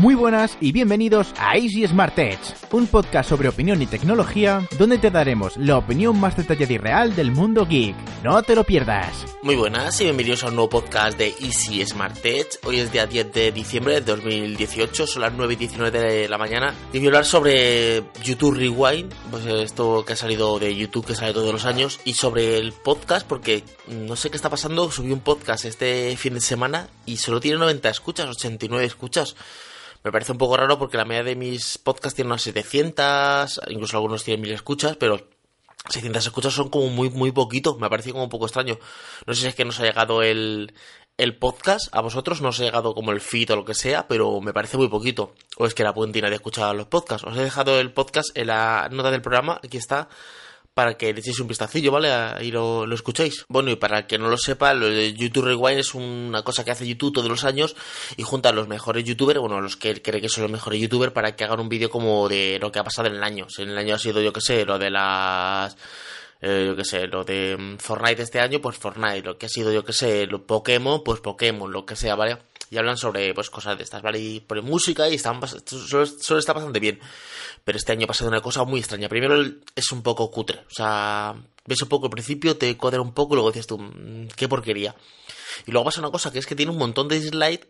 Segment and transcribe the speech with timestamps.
[0.00, 2.40] Muy buenas y bienvenidos a Easy Smart Tech,
[2.72, 7.14] un podcast sobre opinión y tecnología donde te daremos la opinión más detallada y real
[7.14, 7.94] del mundo geek.
[8.24, 9.26] No te lo pierdas.
[9.42, 12.46] Muy buenas y bienvenidos a un nuevo podcast de Easy Smart Tech.
[12.64, 16.38] Hoy es día 10 de diciembre de 2018, son las 9 y 19 de la
[16.38, 16.74] mañana.
[16.94, 21.14] Y voy a hablar sobre YouTube Rewind, pues esto que ha salido de YouTube, que
[21.14, 24.90] sale todos los años, y sobre el podcast, porque no sé qué está pasando.
[24.90, 29.36] Subí un podcast este fin de semana y solo tiene 90 escuchas, 89 escuchas
[30.02, 33.96] me parece un poco raro porque la media de mis podcasts tiene unas 700, incluso
[33.96, 35.28] algunos tienen 1000 escuchas, pero
[35.88, 37.76] 600 escuchas son como muy, muy poquito.
[37.76, 38.78] Me parece como un poco extraño.
[39.26, 40.74] No sé si es que nos ha llegado el,
[41.16, 44.08] el podcast a vosotros, no os ha llegado como el feed o lo que sea,
[44.08, 45.34] pero me parece muy poquito.
[45.58, 47.26] O es que la puentina de escuchar los podcasts.
[47.26, 50.08] Os he dejado el podcast en la nota del programa, aquí está,
[50.80, 52.08] para que le echéis un vistacillo, ¿vale?
[52.42, 53.44] Y lo, escuchéis.
[53.48, 56.70] Bueno, y para que no lo sepa, lo de YouTube Rewind es una cosa que
[56.70, 57.76] hace YouTube todos los años
[58.16, 61.12] y junta a los mejores youtubers, bueno, los que cree que son los mejores youtubers,
[61.12, 63.46] para que hagan un vídeo como de lo que ha pasado en el año.
[63.50, 65.76] Si en el año ha sido, yo que sé, lo de las...
[66.40, 69.50] Eh, yo que sé, lo de mm, Fortnite este año, pues Fortnite, lo que ha
[69.50, 72.38] sido, yo que sé, lo Pokémon, pues Pokémon, lo que sea, ¿vale?
[72.70, 74.20] Y hablan sobre pues cosas de estas, ¿vale?
[74.20, 77.00] Y ponen música y están solo, está bastante bien.
[77.64, 79.08] Pero este año ha pasado una cosa muy extraña.
[79.08, 81.34] Primero es un poco cutre, o sea,
[81.66, 84.48] ves un poco al principio, te cuadra un poco y luego dices tú, mm, qué
[84.48, 84.94] porquería.
[85.66, 87.68] Y luego pasa una cosa que es que tiene un montón de dislikes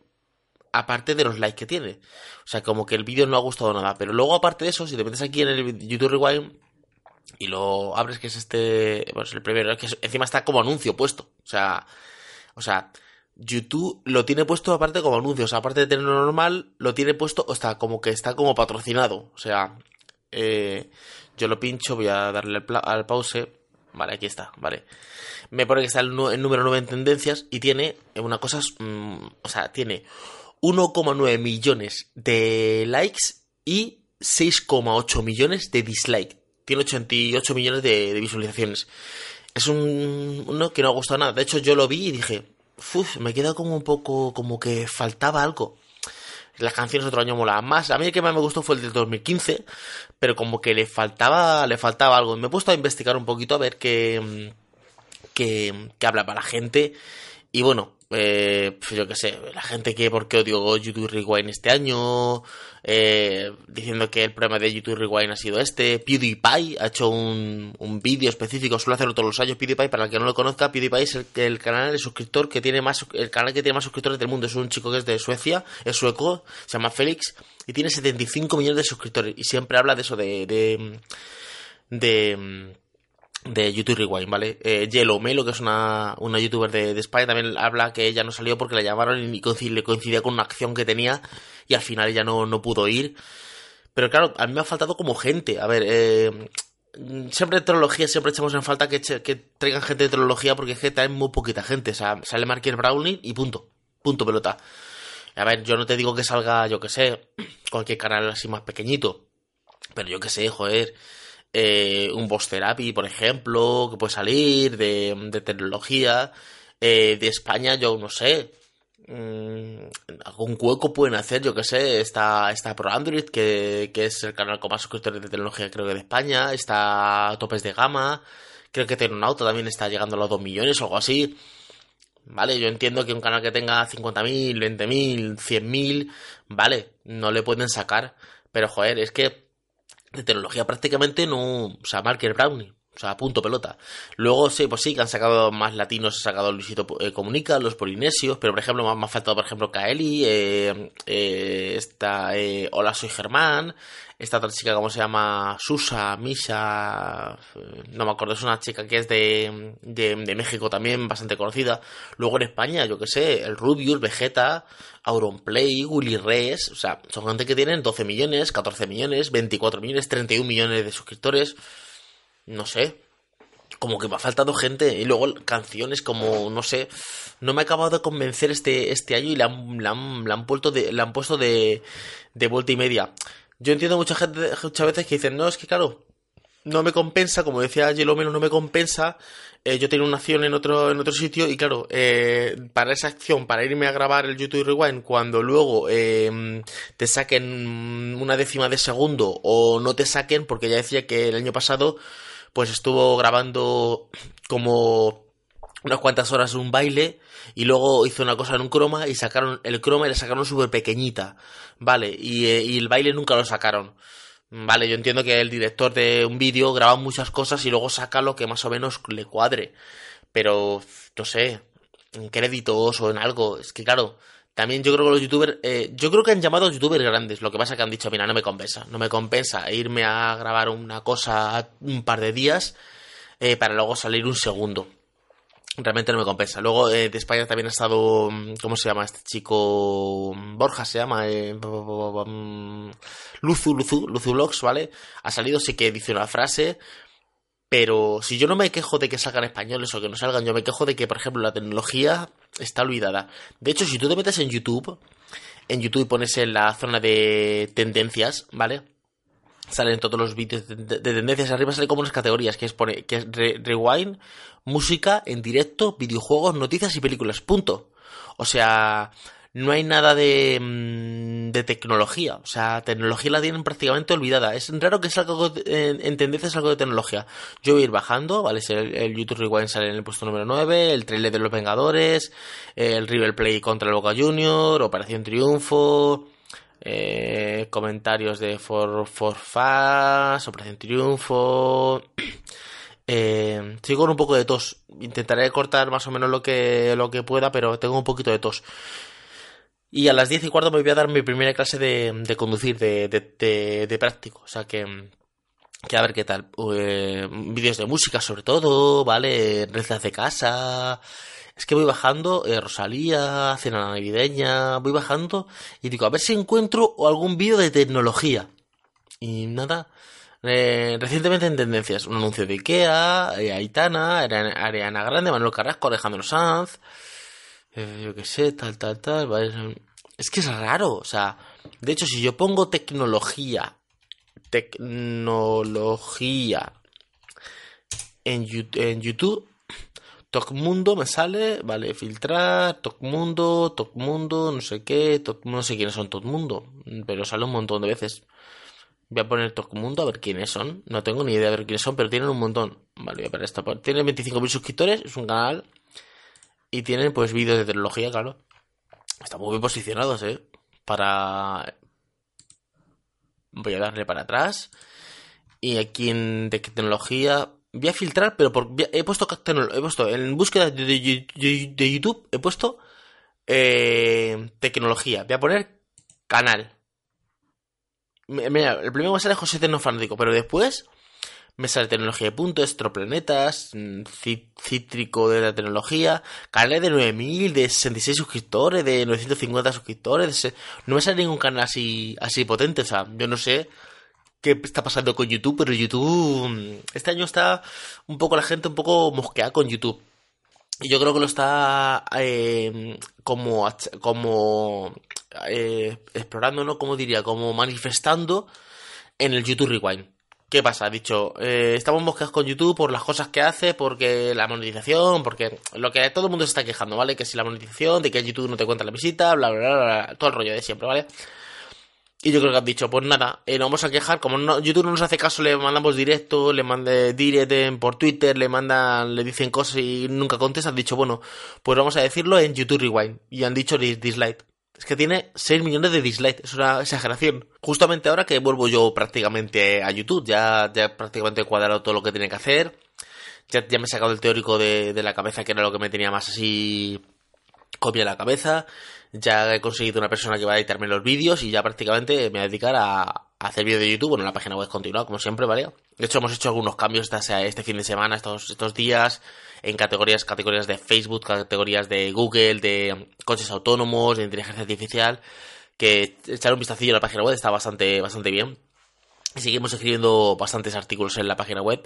[0.73, 2.01] aparte de los likes que tiene.
[2.45, 3.95] O sea, como que el vídeo no ha gustado nada.
[3.97, 6.53] Pero luego, aparte de eso, si te metes aquí en el YouTube Rewind
[7.39, 11.31] y lo abres, que es este, pues el primero, que encima está como anuncio puesto.
[11.43, 11.87] O sea,
[12.55, 12.93] o sea,
[13.41, 17.15] YouTube lo tiene puesto aparte como anuncio, o sea, aparte de tenerlo normal, lo tiene
[17.15, 19.79] puesto, o está como que está como patrocinado, o sea,
[20.31, 20.91] eh,
[21.37, 23.51] yo lo pincho, voy a darle al, pause,
[23.95, 24.85] vale, aquí está, vale,
[25.51, 29.49] me pone que está el, número 9 en tendencias y tiene una cosa, mm, o
[29.49, 30.05] sea, tiene
[30.61, 38.87] 1,9 millones de likes y 6,8 millones de dislikes, tiene 88 millones de, de visualizaciones.
[39.55, 41.33] Es un, uno que no ha gustado nada.
[41.33, 42.45] De hecho, yo lo vi y dije,
[42.95, 45.77] uf, me queda como un poco, como que faltaba algo.
[46.59, 47.91] Las canciones otro año molaban más.
[47.91, 49.65] A mí el que más me gustó fue el del 2015,
[50.19, 52.37] pero como que le faltaba, le faltaba algo.
[52.37, 54.53] Me he puesto a investigar un poquito a ver qué,
[55.33, 56.93] qué, qué habla para la gente.
[57.53, 61.71] Y bueno, eh, yo qué sé, la gente que por qué odio YouTube Rewind este
[61.71, 62.43] año,
[62.83, 67.73] eh, diciendo que el problema de YouTube Rewind ha sido este, PewDiePie ha hecho un,
[67.79, 70.73] un vídeo específico, suele hacerlo todos los años, PewDiePie, para el que no lo conozca,
[70.73, 74.19] PewDiePie es el, canal de suscriptor que tiene más, el canal que tiene más suscriptores
[74.19, 77.37] del mundo, es un chico que es de Suecia, es sueco, se llama Félix,
[77.69, 80.99] y tiene 75 millones de suscriptores, y siempre habla de eso, de, de,
[81.91, 82.75] de
[83.45, 84.59] de YouTube Rewind, ¿vale?
[84.63, 88.33] Eh, Yellow Melo, que es una, una youtuber de, España, también habla que ella no
[88.33, 91.23] salió porque la llamaron y le coincidía con una acción que tenía
[91.67, 93.17] y al final ella no, no pudo ir.
[93.95, 95.61] Pero claro, a mí me ha faltado como gente.
[95.61, 96.49] A ver, eh,
[97.31, 101.09] siempre de tecnología, siempre echamos en falta que, traigan gente de tecnología porque es que
[101.09, 101.93] muy poquita gente.
[101.93, 103.71] O sea, sale Marquis Browning y punto.
[104.03, 104.59] Punto pelota.
[105.35, 107.31] A ver, yo no te digo que salga, yo que sé,
[107.71, 109.27] cualquier canal así más pequeñito.
[109.95, 110.95] Pero yo que sé, joder
[111.53, 116.33] eh, un Boss Therapy, por ejemplo, que puede salir de, tecnología.
[116.81, 118.53] Eh, de España, yo no sé.
[119.09, 119.89] Mm,
[120.25, 122.01] algún hueco pueden hacer, yo que sé.
[122.01, 125.87] Está, está Pro Android, que, que es el canal con más suscriptores de tecnología, creo
[125.87, 126.53] que de España.
[126.53, 128.23] Está Topes de Gama.
[128.73, 131.37] Creo que Tecnonauta también está llegando a los 2 millones o algo así.
[132.27, 136.13] Vale, yo entiendo que un canal que tenga 50.000, 20.000, 100.000,
[136.49, 138.15] vale, no le pueden sacar.
[138.53, 139.50] Pero joder, es que
[140.13, 141.67] de tecnología prácticamente no.
[141.67, 142.75] O sea, Marker Brownie.
[143.01, 143.79] O sea, punto pelota.
[144.17, 147.75] Luego, sí, pues sí, que han sacado más latinos, ha sacado Luisito eh, Comunica, los
[147.75, 152.93] polinesios, pero por ejemplo, me ha faltado, por ejemplo, Kaeli, eh, eh, esta, eh, Hola,
[152.93, 153.75] soy Germán,
[154.19, 155.57] esta otra chica, ¿cómo se llama?
[155.59, 157.39] Susa, Misha,
[157.93, 161.81] no me acuerdo, es una chica que es de, de, México también, bastante conocida.
[162.19, 164.67] Luego en España, yo que sé, el Rubius, Vegeta,
[165.05, 170.07] Auronplay, Willy Res, o sea, son gente que tienen 12 millones, 14 millones, 24 millones,
[170.11, 171.57] 31 millones de suscriptores,
[172.51, 172.97] no sé,
[173.79, 176.89] como que me ha faltado gente y luego canciones como no sé
[177.41, 180.33] no me ha acabado de convencer este este año y le han, le han, le
[180.33, 181.83] han puesto de le han puesto de
[182.35, 183.15] de vuelta y media
[183.61, 186.03] yo entiendo mucha gente muchas veces que dicen, no, es que claro,
[186.65, 189.19] no me compensa, como decía Yelomelo, no me compensa.
[189.65, 193.09] Eh, yo tengo una acción en otro, en otro sitio y claro, eh, para esa
[193.09, 196.63] acción, para irme a grabar el YouTube Rewind, cuando luego em,
[196.97, 201.35] te saquen una décima de segundo o no te saquen, porque ya decía que el
[201.35, 201.99] año pasado
[202.53, 204.09] pues estuvo grabando
[204.49, 205.25] como
[205.83, 207.21] unas cuantas horas un baile
[207.55, 210.45] y luego hizo una cosa en un croma y sacaron el croma y la sacaron
[210.45, 211.37] súper pequeñita,
[211.79, 212.15] ¿vale?
[212.19, 213.95] Y, eh, y, el baile nunca lo sacaron.
[214.51, 218.21] Vale, yo entiendo que el director de un vídeo graba muchas cosas y luego saca
[218.21, 219.73] lo que más o menos le cuadre.
[220.33, 220.83] Pero,
[221.17, 221.61] no sé,
[222.13, 223.59] en créditos o en algo.
[223.59, 224.19] Es que claro,
[224.61, 227.41] también yo creo que los youtubers, eh, yo creo que han llamado youtubers grandes.
[227.41, 228.85] Lo que pasa es que han dicho, mira, no me compensa.
[228.91, 232.77] No me compensa irme a grabar una cosa un par de días
[233.41, 234.87] eh, para luego salir un segundo
[235.79, 236.61] realmente no me compensa.
[236.61, 240.35] Luego eh, de España también ha estado, mm, ¿cómo se llama este chico?
[240.35, 241.55] Borja se llama, eh,
[243.41, 244.91] Luzu, Luzu, Luzu Vlogs, ¿vale?
[245.23, 246.79] Ha salido, sí que dice una frase,
[247.71, 250.53] pero si yo no me quejo de que salgan españoles o que no salgan, yo
[250.53, 252.29] me quejo de que, por ejemplo, la tecnología
[252.59, 253.29] está olvidada.
[253.61, 254.99] De hecho, si tú te metes en YouTube,
[255.69, 258.83] en YouTube pones en la zona de tendencias, ¿vale?
[259.71, 263.17] salen todos los vídeos de, tendencias arriba salen como unas categorías que es pone que
[263.17, 264.19] es rewind
[264.65, 267.91] música en directo videojuegos noticias y películas punto
[268.37, 269.13] o sea
[269.53, 274.71] no hay nada de, mm, de tecnología o sea tecnología la tienen prácticamente olvidada es
[274.81, 275.35] raro que salga
[275.67, 277.27] en, en tendencias algo de tecnología
[277.63, 280.45] yo voy a ir bajando vale el, el YouTube rewind sale en el puesto número
[280.45, 282.33] 9 el trailer de los Vengadores
[282.77, 286.27] el River Play contra el Boca Junior Operación Triunfo
[286.83, 292.03] eh, comentarios de For, For Fast, Operación Triunfo.
[293.13, 294.85] Eh, sigo con un poco de tos.
[295.01, 298.39] Intentaré cortar más o menos lo que, lo que pueda, pero tengo un poquito de
[298.39, 298.63] tos.
[299.91, 302.37] Y a las 10 y cuarto me voy a dar mi primera clase de, de
[302.37, 304.43] conducir, de, de, de, práctico.
[304.45, 305.09] O sea que,
[305.89, 306.47] que a ver qué tal.
[306.75, 309.67] Eh, vídeos de música sobre todo, ¿vale?
[309.67, 311.01] Recetas de casa,
[311.61, 315.47] es que voy bajando, eh, Rosalía, cena navideña, voy bajando
[315.83, 318.49] y digo, a ver si encuentro algún vídeo de tecnología.
[319.19, 319.89] Y nada,
[320.43, 326.23] eh, recientemente en tendencias, un anuncio de Ikea, eh, Aitana, Ariana Grande, Manuel Carrasco, Alejandro
[326.23, 326.81] Sanz,
[327.75, 329.77] yo qué sé, tal, tal, tal.
[330.17, 331.37] Es que es raro, o sea,
[331.81, 333.77] de hecho, si yo pongo tecnología,
[334.51, 336.73] tecnología
[338.25, 339.49] en, en YouTube,
[340.53, 346.67] Mundo me sale, vale, filtrar, Mundo, Mundo, no sé qué, no sé quiénes son Mundo,
[347.07, 348.23] pero sale un montón de veces.
[349.09, 350.85] Voy a poner Mundo a ver quiénes son.
[350.87, 352.79] No tengo ni idea de quiénes son, pero tienen un montón.
[352.95, 353.65] Vale, voy a poner esta.
[353.83, 355.65] Tienen 25.000 suscriptores, es un canal.
[356.71, 358.43] Y tienen pues vídeos de tecnología, claro.
[359.23, 360.41] Están muy bien posicionados, eh.
[360.85, 361.77] Para.
[363.53, 364.71] Voy a darle para atrás.
[365.61, 370.71] Y aquí en tecnología voy a filtrar, pero por, he puesto he puesto en búsqueda
[370.71, 372.79] de, YouTube, he puesto
[373.47, 375.25] eh, tecnología.
[375.25, 375.81] Voy a poner
[376.27, 376.77] canal.
[378.29, 380.87] Mira, el primero me sale José Tecnofanático, pero después
[381.57, 384.03] me sale tecnología de punto, estroplanetas, mm,
[384.61, 390.53] cítrico de la tecnología, canales de 9000, de 66 suscriptores, de 950 suscriptores,
[390.87, 393.69] no me sale ningún canal así, así potente, o sea, yo no sé
[394.41, 397.63] qué está pasando con YouTube, pero YouTube mm, este año está
[398.07, 400.01] un poco la gente un poco mosqueada con YouTube.
[400.83, 403.69] Y yo creo que lo está eh, como,
[404.01, 404.95] como
[405.47, 406.79] eh, explorando, ¿no?
[406.79, 408.47] Como diría, como manifestando
[409.19, 410.07] en el YouTube Rewind.
[410.51, 410.87] ¿Qué pasa?
[410.87, 415.23] Ha dicho, eh, estamos mosqueados con YouTube por las cosas que hace, porque la monetización,
[415.23, 417.15] porque lo que todo el mundo se está quejando, ¿vale?
[417.15, 419.85] Que si la monetización, de que YouTube no te cuenta la visita, bla, bla, bla,
[419.85, 421.07] bla, todo el rollo de siempre, ¿vale?
[422.23, 424.59] Y yo creo que han dicho, pues nada, eh, nos vamos a quejar, como no,
[424.59, 429.15] YouTube no nos hace caso, le mandamos directo, le mande direct por Twitter, le mandan,
[429.15, 431.21] le dicen cosas y nunca contesta, han dicho, bueno,
[431.63, 433.21] pues vamos a decirlo en YouTube Rewind.
[433.31, 434.50] Y han dicho dislike.
[434.81, 437.47] Es que tiene 6 millones de dislikes, es una exageración.
[437.61, 442.03] Justamente ahora que vuelvo yo prácticamente a YouTube, ya, ya prácticamente he cuadrado todo lo
[442.03, 442.79] que tiene que hacer.
[443.51, 445.79] Ya, ya me he sacado el teórico de, de la cabeza, que era lo que
[445.79, 446.99] me tenía más así
[447.79, 448.65] copia la cabeza
[449.13, 452.31] ya he conseguido una persona que va a editarme los vídeos y ya prácticamente me
[452.31, 454.11] voy a dedicar a, hacer vídeo de YouTube.
[454.11, 455.69] Bueno, la página web continúa, como siempre, ¿vale?
[455.97, 459.23] De hecho, hemos hecho algunos cambios este, este fin de semana, estos, estos días,
[459.63, 465.21] en categorías, categorías de Facebook, categorías de Google, de coches autónomos, de inteligencia artificial,
[465.77, 468.59] que echar un vistacillo a la página web está bastante, bastante bien.
[469.35, 471.83] Seguimos escribiendo bastantes artículos en la página web.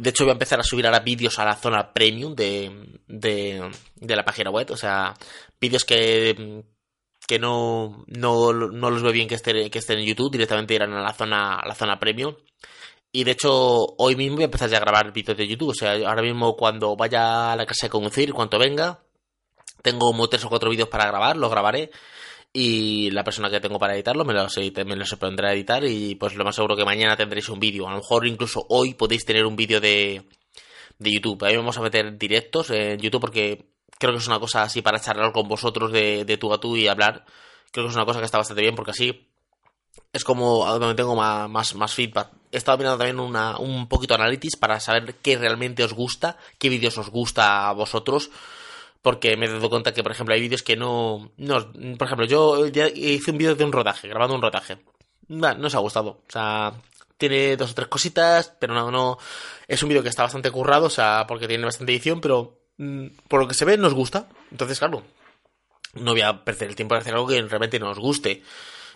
[0.00, 3.70] De hecho, voy a empezar a subir ahora vídeos a la zona premium de, de,
[3.96, 4.70] de la página web.
[4.70, 5.12] O sea,
[5.60, 6.64] vídeos que,
[7.28, 10.94] que no, no, no, los veo bien que estén, que estén en YouTube, directamente irán
[10.94, 12.34] a la zona, a la zona premium.
[13.12, 13.50] Y de hecho,
[13.98, 15.68] hoy mismo voy a empezar ya a grabar vídeos de YouTube.
[15.68, 19.02] O sea, ahora mismo cuando vaya a la casa de conducir, cuando venga,
[19.82, 21.90] tengo como tres o cuatro vídeos para grabar, los grabaré
[22.52, 26.16] y la persona que tengo para editarlo me los, me los pondrá a editar y
[26.16, 27.86] pues lo más seguro que mañana tendréis un vídeo.
[27.86, 30.22] A lo mejor incluso hoy podéis tener un vídeo de,
[30.98, 31.44] de YouTube.
[31.44, 33.66] Ahí vamos a meter directos en YouTube porque
[33.98, 36.76] creo que es una cosa así para charlar con vosotros de, de tú a tú
[36.76, 37.24] y hablar.
[37.70, 39.28] Creo que es una cosa que está bastante bien porque así
[40.12, 42.30] es como donde tengo más, más, feedback.
[42.50, 46.36] He estado mirando también una, un poquito de analytics para saber qué realmente os gusta,
[46.58, 48.30] qué vídeos os gusta a vosotros.
[49.02, 51.72] Porque me he dado cuenta que, por ejemplo, hay vídeos que no, no.
[51.96, 54.78] Por ejemplo, yo ya hice un vídeo de un rodaje, grabando un rodaje.
[55.28, 56.10] No, no os ha gustado.
[56.10, 56.74] O sea,
[57.16, 59.18] tiene dos o tres cositas, pero no, no.
[59.68, 63.06] Es un vídeo que está bastante currado, o sea, porque tiene bastante edición, pero mm,
[63.28, 64.28] por lo que se ve nos gusta.
[64.50, 65.02] Entonces, claro,
[65.94, 68.42] no voy a perder el tiempo de hacer algo que realmente nos guste.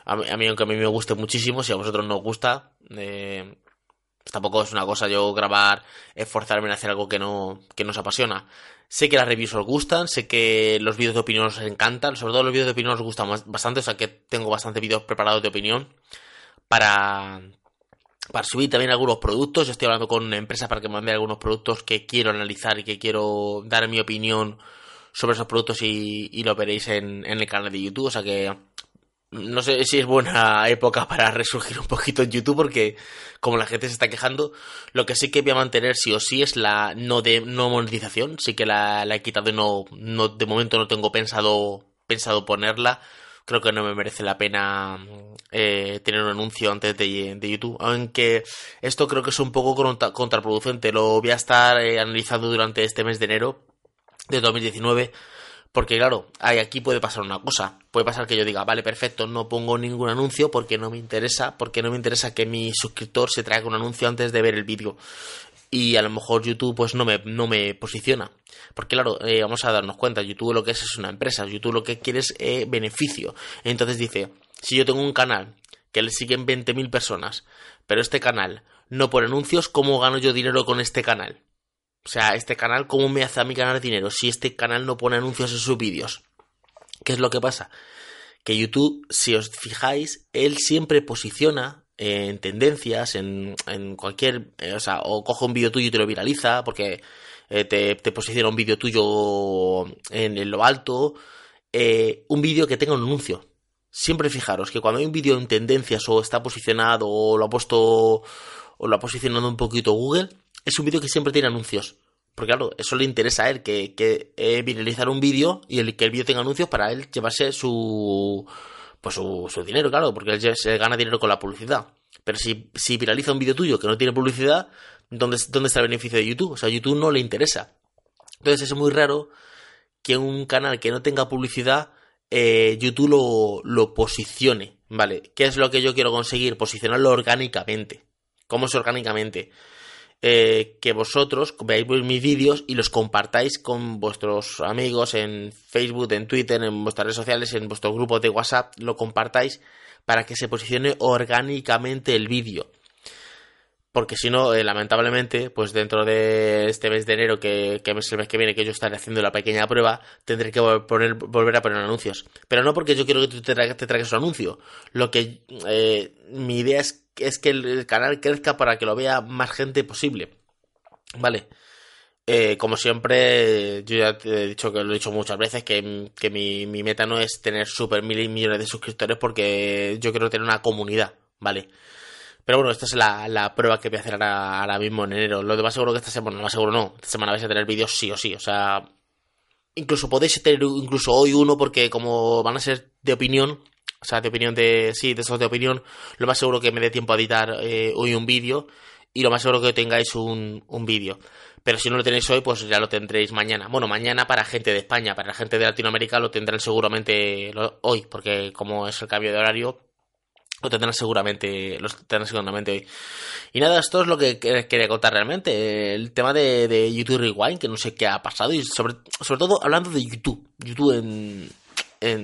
[0.06, 3.54] A mí, aunque a mí me guste muchísimo, si a vosotros no os gusta, eh,
[4.30, 8.46] tampoco es una cosa yo grabar, esforzarme en hacer algo que no, que nos apasiona.
[8.88, 12.32] Sé que las reviews os gustan, sé que los vídeos de opinión os encantan, sobre
[12.32, 15.42] todo los vídeos de opinión os gustan bastante, o sea que tengo bastantes vídeos preparados
[15.42, 15.88] de opinión
[16.68, 17.40] para,
[18.30, 19.68] para subir también algunos productos.
[19.68, 22.84] Estoy hablando con una empresa para que me mande algunos productos que quiero analizar y
[22.84, 24.58] que quiero dar mi opinión
[25.12, 28.06] sobre esos productos y, lo veréis en, en, el canal de YouTube.
[28.06, 28.52] O sea que
[29.34, 32.96] no sé si es buena época para resurgir un poquito en YouTube porque
[33.40, 34.52] como la gente se está quejando,
[34.92, 37.68] lo que sí que voy a mantener sí o sí es la no de no
[37.68, 42.44] monetización, sí que la, he quitado y no, no de momento no tengo pensado pensado
[42.44, 43.00] ponerla.
[43.46, 44.98] Creo que no me merece la pena
[45.50, 47.76] eh, tener un anuncio antes de, YouTube.
[47.78, 48.42] Aunque
[48.80, 49.74] esto creo que es un poco
[50.14, 50.92] contraproducente.
[50.92, 53.62] Lo voy a estar eh, analizando durante este mes de enero
[54.30, 55.12] de 2019
[55.74, 57.80] porque claro, aquí puede pasar una cosa.
[57.90, 61.58] Puede pasar que yo diga, vale, perfecto, no pongo ningún anuncio porque no me interesa,
[61.58, 64.62] porque no me interesa que mi suscriptor se traiga un anuncio antes de ver el
[64.62, 64.96] vídeo.
[65.72, 68.30] Y a lo mejor YouTube pues no me, no me posiciona.
[68.74, 71.74] Porque claro, eh, vamos a darnos cuenta, YouTube lo que es es una empresa, YouTube
[71.74, 73.34] lo que quiere es eh, beneficio.
[73.64, 74.28] Entonces dice,
[74.62, 75.56] si yo tengo un canal
[75.90, 77.44] que le siguen 20.000 personas,
[77.88, 81.40] pero este canal no pone anuncios, ¿cómo gano yo dinero con este canal?
[82.04, 84.96] O sea, este canal, ¿cómo me hace a mí ganar dinero si este canal no
[84.96, 86.22] pone anuncios en sus vídeos?
[87.02, 87.70] ¿Qué es lo que pasa?
[88.44, 94.80] Que YouTube, si os fijáis, él siempre posiciona en tendencias, en, en cualquier, eh, o
[94.80, 97.02] sea, o coge un vídeo tuyo y te lo viraliza, porque
[97.48, 101.14] eh, te, posiciona un vídeo tuyo en, lo alto,
[101.72, 103.46] eh, un vídeo que tenga un anuncio.
[103.90, 107.50] Siempre fijaros que cuando hay un vídeo en tendencias o está posicionado o lo ha
[107.50, 108.22] puesto
[108.76, 110.28] o lo ha posicionado un poquito Google,
[110.64, 111.96] es un vídeo que siempre tiene anuncios.
[112.34, 116.04] Porque claro, eso le interesa a él, que, eh, viralizar un vídeo y el, que
[116.04, 118.46] el vídeo tenga anuncios para él llevarse su
[119.00, 121.88] pues su, dinero, claro, porque él se gana dinero con la publicidad.
[122.24, 124.68] Pero si, viraliza un vídeo tuyo que no tiene publicidad,
[125.10, 126.52] ¿dónde, ¿dónde está el beneficio de YouTube?
[126.52, 127.76] O sea, a YouTube no le interesa.
[128.38, 129.28] Entonces es muy raro
[130.02, 131.90] que un canal que no tenga publicidad,
[132.30, 135.32] eh, YouTube lo, lo posicione, ¿vale?
[135.36, 136.56] ¿Qué es lo que yo quiero conseguir?
[136.56, 138.06] Posicionarlo orgánicamente.
[138.46, 139.50] ¿Cómo es orgánicamente?
[140.26, 146.26] Eh, que vosotros veáis mis vídeos y los compartáis con vuestros amigos en Facebook, en
[146.26, 149.60] Twitter, en vuestras redes sociales, en vuestro grupo de WhatsApp, lo compartáis
[150.06, 152.70] para que se posicione orgánicamente el vídeo.
[153.92, 158.16] Porque si no, eh, lamentablemente, pues dentro de este mes de enero, que, es el
[158.18, 161.76] mes que viene, que yo estaré haciendo la pequeña prueba, tendré que volver a poner
[161.76, 162.24] anuncios.
[162.48, 164.58] Pero no porque yo quiero que tú te, traigas un anuncio.
[164.92, 169.20] Lo que eh, mi idea es es que el canal crezca para que lo vea
[169.20, 170.34] más gente posible.
[171.18, 171.48] Vale.
[172.26, 175.82] Eh, como siempre, yo ya te he dicho que lo he dicho muchas veces, que,
[175.82, 180.62] mi, meta no es tener super mil millones de suscriptores porque yo quiero tener una
[180.62, 181.68] comunidad, ¿vale?
[182.44, 185.42] Pero bueno, esta es la, prueba que voy a hacer ahora, mismo en enero.
[185.42, 187.66] Lo demás seguro que esta semana, no más seguro no, esta semana vais a tener
[187.66, 188.82] vídeos sí o sí, o sea...
[189.76, 193.58] Incluso podéis tener incluso hoy uno porque como van a ser de opinión,
[194.04, 194.92] o sea, de opinión de.
[194.94, 195.82] Sí, de esos de opinión.
[196.18, 198.66] Lo más seguro que me dé tiempo a editar eh, hoy un vídeo.
[199.14, 201.18] Y lo más seguro que tengáis un, un vídeo.
[201.62, 203.68] Pero si no lo tenéis hoy, pues ya lo tendréis mañana.
[203.68, 208.06] Bueno, mañana para gente de España, para la gente de Latinoamérica lo tendrán seguramente hoy,
[208.10, 209.80] porque como es el cambio de horario,
[210.62, 212.86] lo tendrán seguramente, lo tendrán seguramente hoy.
[213.52, 215.94] Y nada, esto es lo que quería contar realmente.
[215.94, 219.38] El tema de, de YouTube Rewind, que no sé qué ha pasado, y sobre, sobre
[219.38, 220.46] todo hablando de YouTube.
[220.58, 221.50] YouTube en,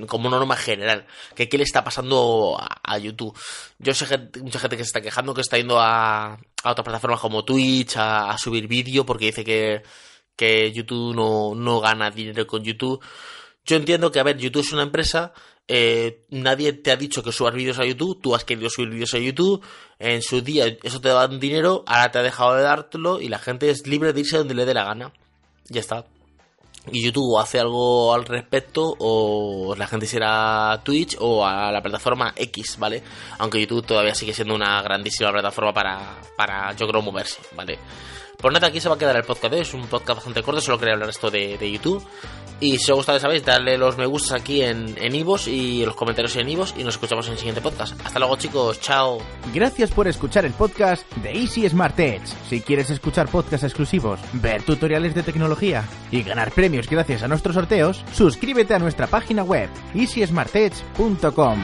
[0.07, 1.05] como norma general.
[1.35, 3.37] Que qué le está pasando a, YouTube.
[3.79, 4.05] Yo sé
[4.41, 7.95] mucha gente que se está quejando que está yendo a, a otras plataformas como Twitch
[7.97, 9.81] a, subir vídeo porque dice que,
[10.35, 13.03] que YouTube no, no gana dinero con YouTube.
[13.65, 15.33] Yo entiendo que, a ver, YouTube es una empresa,
[15.67, 19.13] eh, nadie te ha dicho que subas vídeos a YouTube, tú has querido subir vídeos
[19.13, 19.63] a YouTube,
[19.99, 23.39] en su día eso te da dinero, ahora te ha dejado de dártelo y la
[23.39, 25.13] gente es libre de irse donde le dé la gana.
[25.69, 26.05] Ya está
[26.89, 31.71] y YouTube hace algo al respecto o la gente se irá a Twitch o a
[31.71, 33.03] la plataforma X, ¿vale?
[33.37, 37.77] Aunque YouTube todavía sigue siendo una grandísima plataforma para, para yo creo, moverse, ¿vale?
[38.37, 39.61] Pues nada, aquí se va a quedar el podcast de hoy.
[39.61, 42.03] Es un podcast bastante corto, solo quería hablar esto de, de YouTube.
[42.59, 45.95] Y si os gusta, sabéis, darle los me gustas aquí en, en Ivos y los
[45.95, 46.75] comentarios en Ivos.
[46.77, 47.99] Y nos escuchamos en el siguiente podcast.
[48.05, 48.79] Hasta luego, chicos.
[48.79, 49.17] Chao.
[49.51, 52.27] Gracias por escuchar el podcast de Easy Smart Edge.
[52.49, 57.55] Si quieres escuchar podcasts exclusivos, ver tutoriales de tecnología y ganar premios gracias a nuestros
[57.55, 61.63] sorteos, suscríbete a nuestra página web easysmartedge.com.